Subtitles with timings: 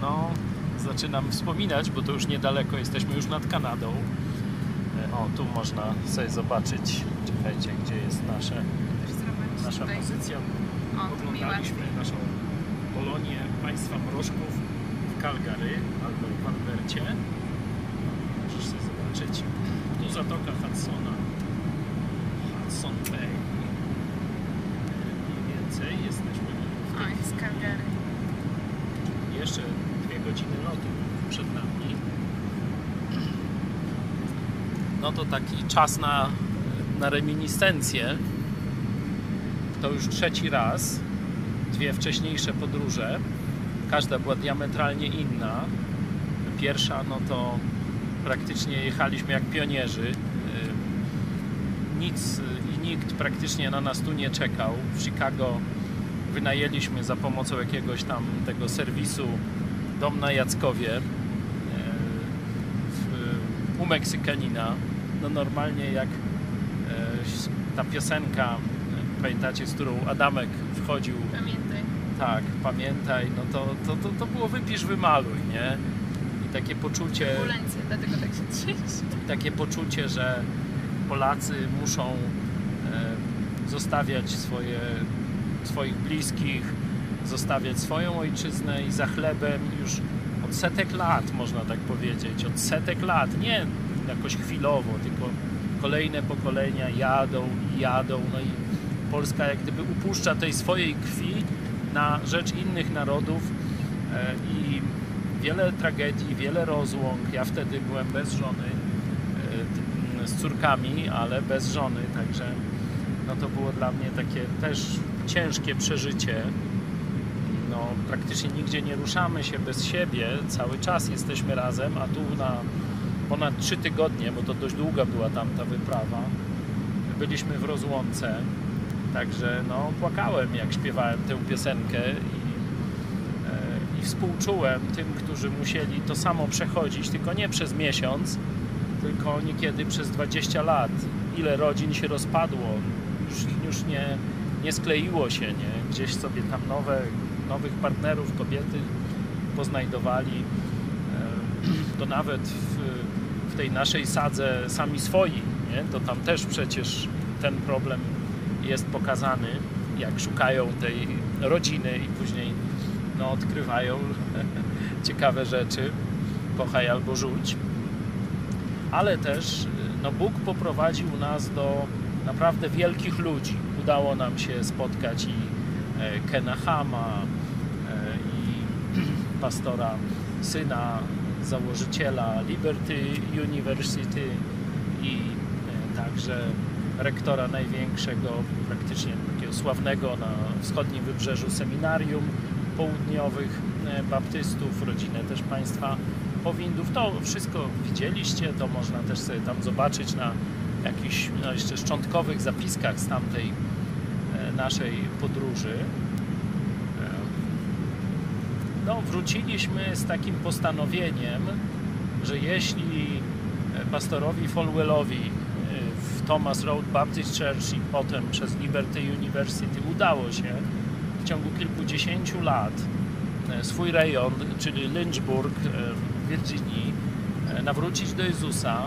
[0.00, 0.30] no
[0.78, 3.92] zaczynam wspominać, bo to już niedaleko, jesteśmy już nad Kanadą.
[5.10, 8.62] E, O, tu można sobie zobaczyć, czekajcie, gdzie jest nasze,
[9.64, 9.96] nasza tutaj.
[9.96, 10.36] pozycja.
[11.14, 12.12] Oglądaliśmy naszą
[12.94, 14.50] Polonię państwa mrożków
[15.18, 15.70] w Calgary
[16.06, 17.02] albo w Albercie.
[18.44, 19.42] Możesz sobie zobaczyć.
[20.02, 21.12] Tu zatoka Hudsona.
[22.64, 23.28] Hudson Bay.
[25.26, 26.50] Mniej więcej jesteśmy
[26.92, 27.84] w O, tej jest Calgary.
[29.40, 29.62] jeszcze
[30.06, 30.88] dwie godziny lotu
[31.30, 31.96] przed nami.
[35.10, 36.28] No to taki czas na,
[37.00, 38.16] na reminiscencję.
[39.82, 41.00] To już trzeci raz.
[41.72, 43.20] Dwie wcześniejsze podróże.
[43.90, 45.64] Każda była diametralnie inna.
[46.60, 47.58] Pierwsza, no to
[48.24, 50.06] praktycznie jechaliśmy jak pionierzy.
[50.08, 52.40] Ym, Nic
[52.76, 54.72] i nikt praktycznie na nas tu nie czekał.
[54.94, 55.60] W Chicago
[56.34, 59.26] wynajęliśmy za pomocą jakiegoś tam tego serwisu
[60.00, 61.00] dom na Jackowie
[62.90, 64.74] w, u Meksykanina.
[65.22, 68.56] No normalnie jak e, ta piosenka,
[69.22, 71.82] pamiętacie, z którą Adamek wchodził, Pamiętaj.
[72.18, 75.76] tak, pamiętaj, no to, to, to, to było wypisz, wymaluj, nie?
[76.46, 79.04] I takie poczucie, Turbulencje, dlatego tak się trzęsie.
[79.28, 80.42] takie poczucie, że
[81.08, 84.78] Polacy muszą e, zostawiać swoje,
[85.64, 86.62] swoich bliskich,
[87.26, 89.92] zostawiać swoją ojczyznę i za chlebem już
[90.44, 93.66] od setek lat, można tak powiedzieć, od setek lat, nie
[94.08, 95.28] jakoś chwilowo, tylko
[95.82, 97.44] kolejne pokolenia jadą
[97.76, 98.70] i jadą, no i
[99.10, 101.34] Polska jak gdyby upuszcza tej swojej krwi
[101.94, 103.42] na rzecz innych narodów
[104.14, 104.80] e, i
[105.42, 107.32] wiele tragedii, wiele rozłąk.
[107.32, 108.68] Ja wtedy byłem bez żony,
[110.24, 112.44] e, z córkami, ale bez żony, także
[113.26, 114.86] no to było dla mnie takie też
[115.26, 116.42] ciężkie przeżycie.
[117.70, 122.56] No, praktycznie nigdzie nie ruszamy się bez siebie, cały czas jesteśmy razem, a tu na
[123.30, 126.22] ponad trzy tygodnie, bo to dość długa była tamta wyprawa,
[127.18, 128.34] byliśmy w rozłące,
[129.14, 132.50] także no płakałem jak śpiewałem tę piosenkę i,
[133.48, 138.38] e, i współczułem tym, którzy musieli to samo przechodzić, tylko nie przez miesiąc,
[139.02, 140.90] tylko niekiedy przez 20 lat.
[141.36, 142.68] Ile rodzin się rozpadło,
[143.30, 144.04] już, już nie,
[144.64, 145.90] nie skleiło się, nie?
[145.90, 147.00] gdzieś sobie tam nowe,
[147.48, 148.78] nowych partnerów, kobiety
[149.56, 150.32] poznajdowali.
[150.34, 153.19] E, To nawet w
[153.60, 155.84] tej naszej sadze sami swoi, nie?
[155.92, 157.08] to tam też przecież
[157.42, 158.00] ten problem
[158.62, 159.48] jest pokazany,
[159.98, 161.08] jak szukają tej
[161.40, 162.52] rodziny i później
[163.18, 163.98] no, odkrywają
[165.06, 165.90] ciekawe rzeczy,
[166.58, 167.56] kochaj albo rzuć.
[168.90, 169.66] Ale też
[170.02, 171.86] no, Bóg poprowadził nas do
[172.26, 173.56] naprawdę wielkich ludzi.
[173.82, 175.34] Udało nam się spotkać i
[176.00, 177.22] e, Kena Hama,
[177.90, 179.00] e, i
[179.42, 179.94] pastora
[180.42, 180.98] syna
[181.44, 183.04] założyciela Liberty
[183.48, 184.22] University
[185.02, 186.40] i e, także
[186.98, 188.28] rektora największego,
[188.68, 192.22] praktycznie takiego sławnego na wschodnim wybrzeżu seminarium
[192.76, 195.96] południowych e, baptystów, rodzinę też państwa
[196.44, 196.90] Powindów.
[196.94, 200.32] To wszystko widzieliście, to można też sobie tam zobaczyć na
[200.84, 203.52] jakichś no, jeszcze szczątkowych zapiskach z tamtej
[204.38, 205.74] e, naszej podróży.
[208.90, 211.42] No, wróciliśmy z takim postanowieniem,
[212.24, 213.06] że jeśli
[213.76, 215.20] e, pastorowi Folwellowi e,
[216.02, 220.54] w Thomas Road Baptist Church i potem przez Liberty University udało się
[221.24, 222.72] w ciągu kilkudziesięciu lat
[223.50, 225.54] e, swój rejon, czyli Lynchburg
[225.94, 226.92] w Virginii,
[227.64, 228.82] nawrócić do Jezusa,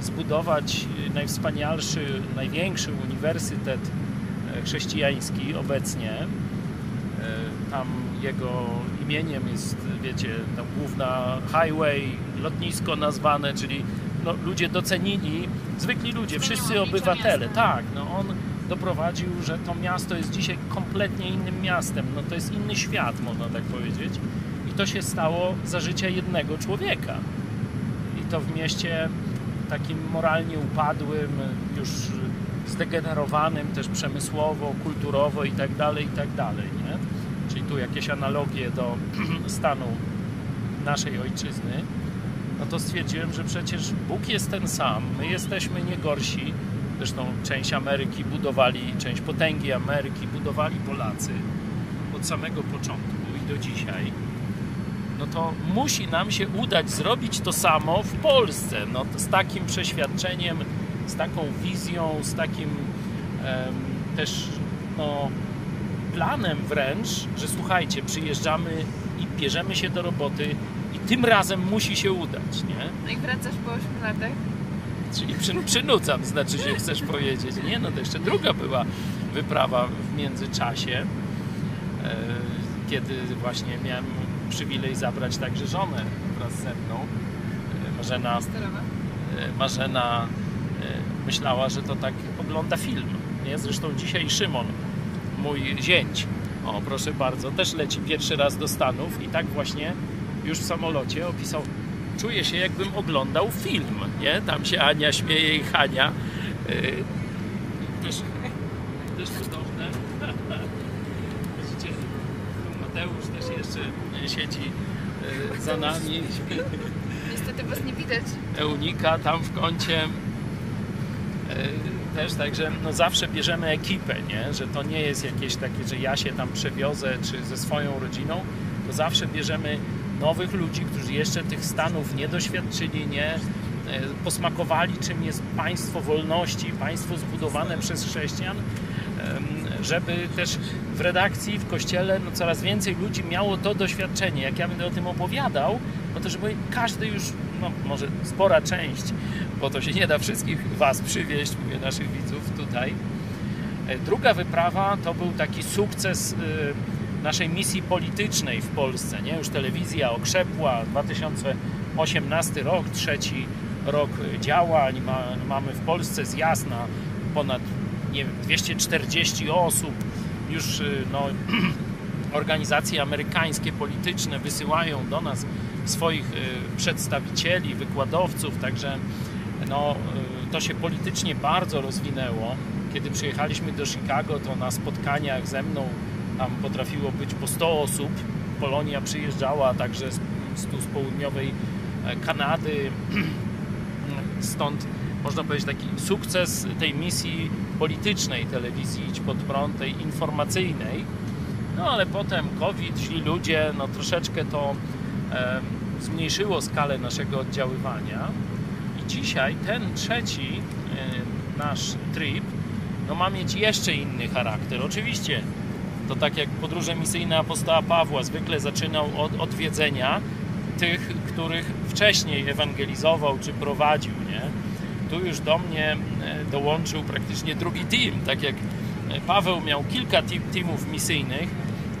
[0.00, 3.80] zbudować najwspanialszy, największy uniwersytet
[4.64, 6.12] chrześcijański obecnie.
[7.70, 7.86] Tam
[8.24, 8.66] jego
[9.02, 12.02] imieniem jest, wiecie, tam główna highway,
[12.42, 13.84] lotnisko nazwane, czyli
[14.24, 15.48] no, ludzie docenili,
[15.78, 17.48] zwykli ludzie, wszyscy obywatele.
[17.48, 18.26] Tak, no on
[18.68, 22.06] doprowadził, że to miasto jest dzisiaj kompletnie innym miastem.
[22.16, 24.14] No to jest inny świat, można tak powiedzieć.
[24.70, 27.14] I to się stało za życia jednego człowieka.
[28.20, 29.08] I to w mieście
[29.70, 31.30] takim moralnie upadłym,
[31.76, 31.88] już
[32.66, 36.98] zdegenerowanym też przemysłowo, kulturowo i tak dalej, i tak dalej, nie?
[37.68, 38.96] Tu jakieś analogie do
[39.46, 39.86] stanu
[40.84, 41.84] naszej ojczyzny,
[42.60, 46.52] no to stwierdziłem, że przecież Bóg jest ten sam, my jesteśmy nie gorsi.
[46.98, 51.30] Zresztą część Ameryki budowali, część potęgi Ameryki budowali Polacy
[52.16, 54.12] od samego początku i do dzisiaj.
[55.18, 58.76] No to musi nam się udać zrobić to samo w Polsce.
[58.92, 60.58] No, z takim przeświadczeniem,
[61.06, 62.68] z taką wizją, z takim
[64.16, 64.48] też
[64.98, 65.28] no,
[66.14, 68.70] planem wręcz, że słuchajcie, przyjeżdżamy
[69.20, 70.56] i bierzemy się do roboty
[70.94, 72.88] i tym razem musi się udać, nie?
[73.04, 74.32] No i wracasz po 8 latach.
[75.18, 77.56] Czyli przy, przynudzam, znaczy się chcesz powiedzieć.
[77.66, 78.84] Nie, no to jeszcze druga była
[79.34, 81.06] wyprawa w międzyczasie,
[82.04, 82.16] e,
[82.90, 84.04] kiedy właśnie miałem
[84.50, 86.04] przywilej zabrać także żonę
[86.38, 87.06] wraz ze mną.
[87.88, 90.26] E, Marzena, e, Marzena
[91.26, 93.08] myślała, że to tak ogląda film.
[93.46, 93.58] Nie?
[93.58, 94.66] Zresztą dzisiaj Szymon,
[95.44, 96.26] mój zięć,
[96.66, 99.92] o proszę bardzo, też leci pierwszy raz do Stanów i tak właśnie
[100.44, 101.62] już w samolocie opisał
[102.20, 104.42] czuję się jakbym oglądał film, nie?
[104.46, 106.12] Tam się Ania śmieje i Hania.
[106.68, 106.74] Yy,
[108.02, 108.16] też,
[109.16, 109.88] też cudowne.
[111.58, 111.94] Widzicie,
[112.80, 113.80] Mateusz też jeszcze
[114.28, 114.70] siedzi
[115.52, 116.22] yy, za nami.
[117.30, 118.22] Niestety was nie widać.
[118.56, 120.08] Eunika tam w kącie.
[121.48, 124.54] Yy, Też także no zawsze bierzemy ekipę, nie?
[124.54, 128.40] że to nie jest jakieś takie, że ja się tam przewiozę czy ze swoją rodziną,
[128.86, 129.78] to zawsze bierzemy
[130.20, 133.38] nowych ludzi, którzy jeszcze tych stanów nie doświadczyli, nie e,
[134.24, 138.56] posmakowali, czym jest państwo wolności, państwo zbudowane przez chrześcijan,
[139.84, 140.58] żeby też
[140.94, 144.42] w redakcji, w kościele no coraz więcej ludzi miało to doświadczenie.
[144.42, 145.78] Jak ja będę o tym opowiadał,
[146.14, 147.22] no to żeby każdy już,
[147.64, 149.04] no może spora część,
[149.60, 152.94] bo to się nie da wszystkich Was przywieźć, mówię naszych widzów tutaj.
[153.88, 156.36] E, Druga wyprawa to był taki sukces y,
[157.22, 159.22] naszej misji politycznej w Polsce.
[159.22, 159.36] Nie?
[159.36, 163.46] Już telewizja okrzepła, 2018 rok, trzeci
[163.86, 165.00] rok działań.
[165.00, 166.86] Ma, mamy w Polsce zjazd na
[167.34, 167.62] ponad
[168.12, 169.94] nie wiem, 240 osób.
[170.50, 171.26] Już y, no,
[172.38, 175.46] organizacje amerykańskie polityczne wysyłają do nas
[175.84, 178.98] swoich y, przedstawicieli, wykładowców, także
[179.68, 179.96] no,
[180.48, 182.56] y, to się politycznie bardzo rozwinęło.
[182.94, 185.88] Kiedy przyjechaliśmy do Chicago, to na spotkaniach ze mną
[186.38, 188.10] tam potrafiło być po 100 osób.
[188.60, 190.20] Polonia przyjeżdżała także z,
[190.54, 191.50] z, tu z południowej
[192.06, 192.90] e, Kanady.
[194.40, 194.86] Stąd
[195.24, 201.04] można powiedzieć taki sukces tej misji politycznej telewizji Idź Pod Prąd, tej informacyjnej.
[201.76, 204.74] No ale potem COVID, źli ludzie, no troszeczkę to
[206.00, 208.28] zmniejszyło skalę naszego oddziaływania.
[209.02, 210.60] I dzisiaj ten trzeci
[211.58, 212.44] nasz trip
[213.08, 214.82] no, ma mieć jeszcze inny charakter.
[214.82, 215.40] Oczywiście
[216.08, 220.20] to tak jak podróże misyjne apostoła Pawła zwykle zaczynał od odwiedzenia
[220.78, 224.40] tych, których wcześniej ewangelizował czy prowadził, nie?
[225.10, 225.96] Tu już do mnie
[226.52, 228.54] dołączył praktycznie drugi team, tak jak
[229.10, 231.48] e, Paweł miał kilka team, teamów misyjnych,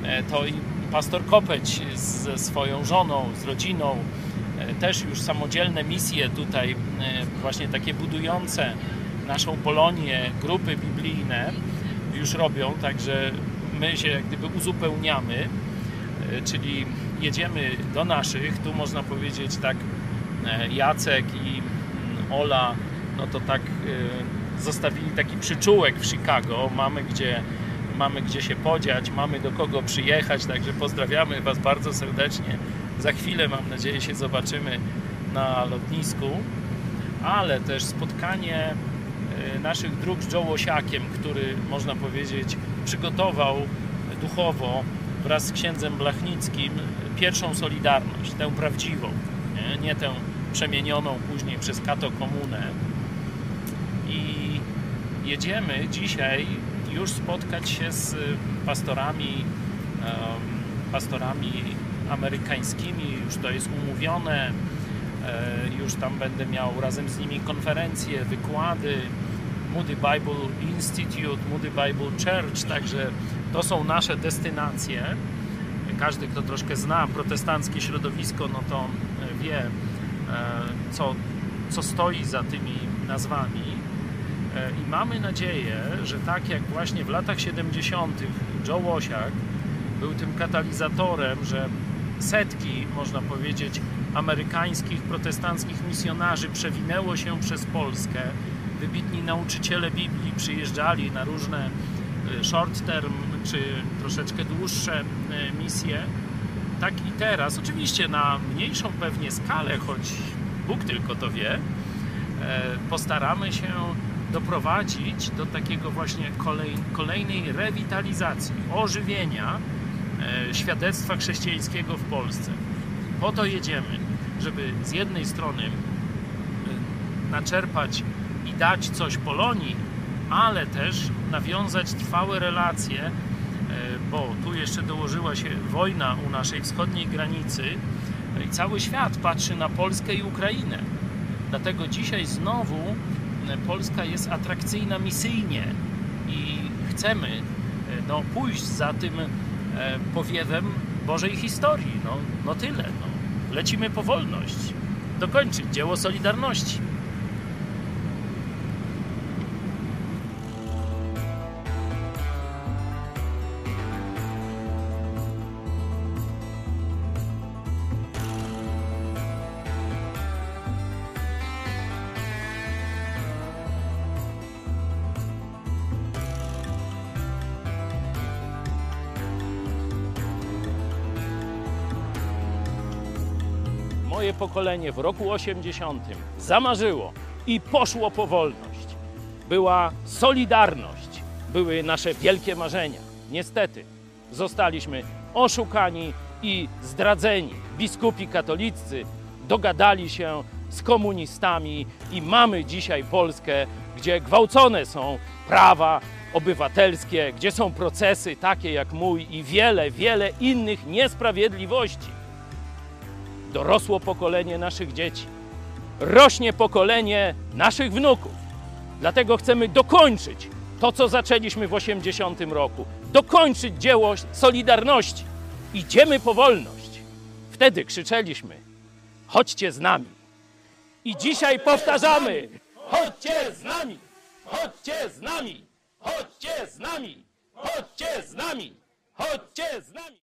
[0.04, 0.52] e, to i
[0.94, 3.96] pastor Kopeć ze swoją żoną, z rodziną,
[4.58, 6.76] e, też już samodzielne misje tutaj, e,
[7.40, 8.74] właśnie takie budujące
[9.26, 11.52] naszą Polonię, grupy biblijne
[12.14, 13.30] już robią, także
[13.80, 15.48] my się jak gdyby uzupełniamy,
[16.32, 16.86] e, czyli
[17.20, 19.76] jedziemy do naszych, tu można powiedzieć tak
[20.70, 22.74] Jacek i mm, Ola,
[23.16, 23.60] no to tak
[24.60, 27.42] zostawili taki przyczółek w Chicago, mamy gdzie,
[27.96, 32.58] mamy gdzie się podziać, mamy do kogo przyjechać, także pozdrawiamy Was bardzo serdecznie.
[32.98, 34.78] Za chwilę mam nadzieję się zobaczymy
[35.34, 36.30] na lotnisku,
[37.24, 38.74] ale też spotkanie
[39.54, 43.56] e, naszych dróg z Joe Łosiakiem, który można powiedzieć przygotował
[44.20, 44.84] duchowo
[45.24, 46.72] wraz z księdzem Blachnickim
[47.16, 49.08] pierwszą Solidarność, tę prawdziwą,
[49.54, 50.10] nie, nie tę
[50.52, 52.62] przemienioną później przez Kato Komunę.
[54.08, 54.60] I
[55.24, 56.46] jedziemy dzisiaj
[56.94, 58.16] już spotkać się z
[58.66, 59.44] pastorami,
[60.02, 60.12] em,
[60.92, 61.52] pastorami
[62.10, 64.52] amerykańskimi, już to jest umówione,
[65.26, 68.96] e, już tam będę miał razem z nimi konferencje, wykłady,
[69.74, 73.10] Moody Bible Institute, Moody Bible Church, także
[73.52, 75.16] to są nasze destynacje.
[75.98, 79.70] Każdy, kto troszkę zna protestanckie środowisko, no to e, wie, e,
[80.90, 81.14] co,
[81.70, 83.73] co stoi za tymi nazwami.
[84.56, 88.22] E, I mamy nadzieję, że tak jak właśnie w latach 70.
[88.68, 89.32] Joe Łosiak
[90.00, 91.68] był tym katalizatorem, że
[92.18, 93.80] setki, można powiedzieć,
[94.14, 98.20] amerykańskich protestanckich misjonarzy przewinęło się przez Polskę.
[98.80, 101.70] Wybitni nauczyciele Biblii przyjeżdżali na różne
[102.40, 103.12] y, short term
[103.44, 103.58] czy
[104.00, 106.02] troszeczkę dłuższe y, misje.
[106.80, 110.12] Tak i teraz, oczywiście na mniejszą pewnie skalę, choć
[110.68, 111.58] Bóg tylko to wie, e,
[112.90, 113.72] postaramy się
[114.34, 119.58] doprowadzić do takiego właśnie kolej, kolejnej rewitalizacji, ożywienia
[120.48, 122.50] e, świadectwa chrześcijańskiego w Polsce.
[123.20, 123.98] Po to jedziemy,
[124.40, 125.70] żeby z jednej strony e,
[127.30, 128.02] naczerpać
[128.46, 129.76] i dać coś Polonii,
[130.30, 133.10] ale też nawiązać trwałe relacje, e,
[134.10, 137.62] bo tu jeszcze dołożyła się wojna u naszej wschodniej granicy
[138.46, 140.78] i cały świat patrzy na Polskę i Ukrainę.
[141.50, 142.94] Dlatego dzisiaj znowu
[143.66, 145.62] Polska jest atrakcyjna misyjnie
[146.28, 146.58] i
[146.90, 147.42] chcemy e,
[148.08, 149.26] no, pójść za tym e,
[150.14, 150.64] powiewem
[151.06, 152.00] Bożej historii.
[152.04, 152.84] No, no tyle.
[153.00, 153.54] No.
[153.54, 154.56] Lecimy po wolność.
[155.20, 156.78] Dokończyć dzieło Solidarności.
[184.14, 186.02] Moje pokolenie w roku 80
[186.38, 187.12] zamarzyło
[187.46, 188.88] i poszło po wolność.
[189.48, 193.00] Była solidarność, były nasze wielkie marzenia.
[193.30, 193.84] Niestety
[194.32, 195.02] zostaliśmy
[195.34, 197.54] oszukani i zdradzeni.
[197.78, 199.04] Biskupi katoliccy
[199.48, 203.66] dogadali się z komunistami i mamy dzisiaj Polskę,
[203.96, 205.18] gdzie gwałcone są
[205.48, 206.00] prawa
[206.34, 212.23] obywatelskie, gdzie są procesy takie jak mój i wiele, wiele innych niesprawiedliwości
[213.54, 215.26] dorosło pokolenie naszych dzieci,
[216.00, 218.32] rośnie pokolenie naszych wnuków.
[219.00, 220.48] Dlatego chcemy dokończyć
[220.80, 225.24] to, co zaczęliśmy w 80 roku, dokończyć dzieło Solidarności.
[225.74, 227.00] Idziemy po wolność.
[227.50, 228.56] Wtedy krzyczeliśmy:
[229.26, 230.06] chodźcie z nami.
[231.04, 233.98] I dzisiaj powtarzamy: chodźcie z nami,
[234.44, 235.64] chodźcie z nami,
[235.98, 238.74] chodźcie z nami, chodźcie z nami,
[239.14, 240.23] chodźcie z nami.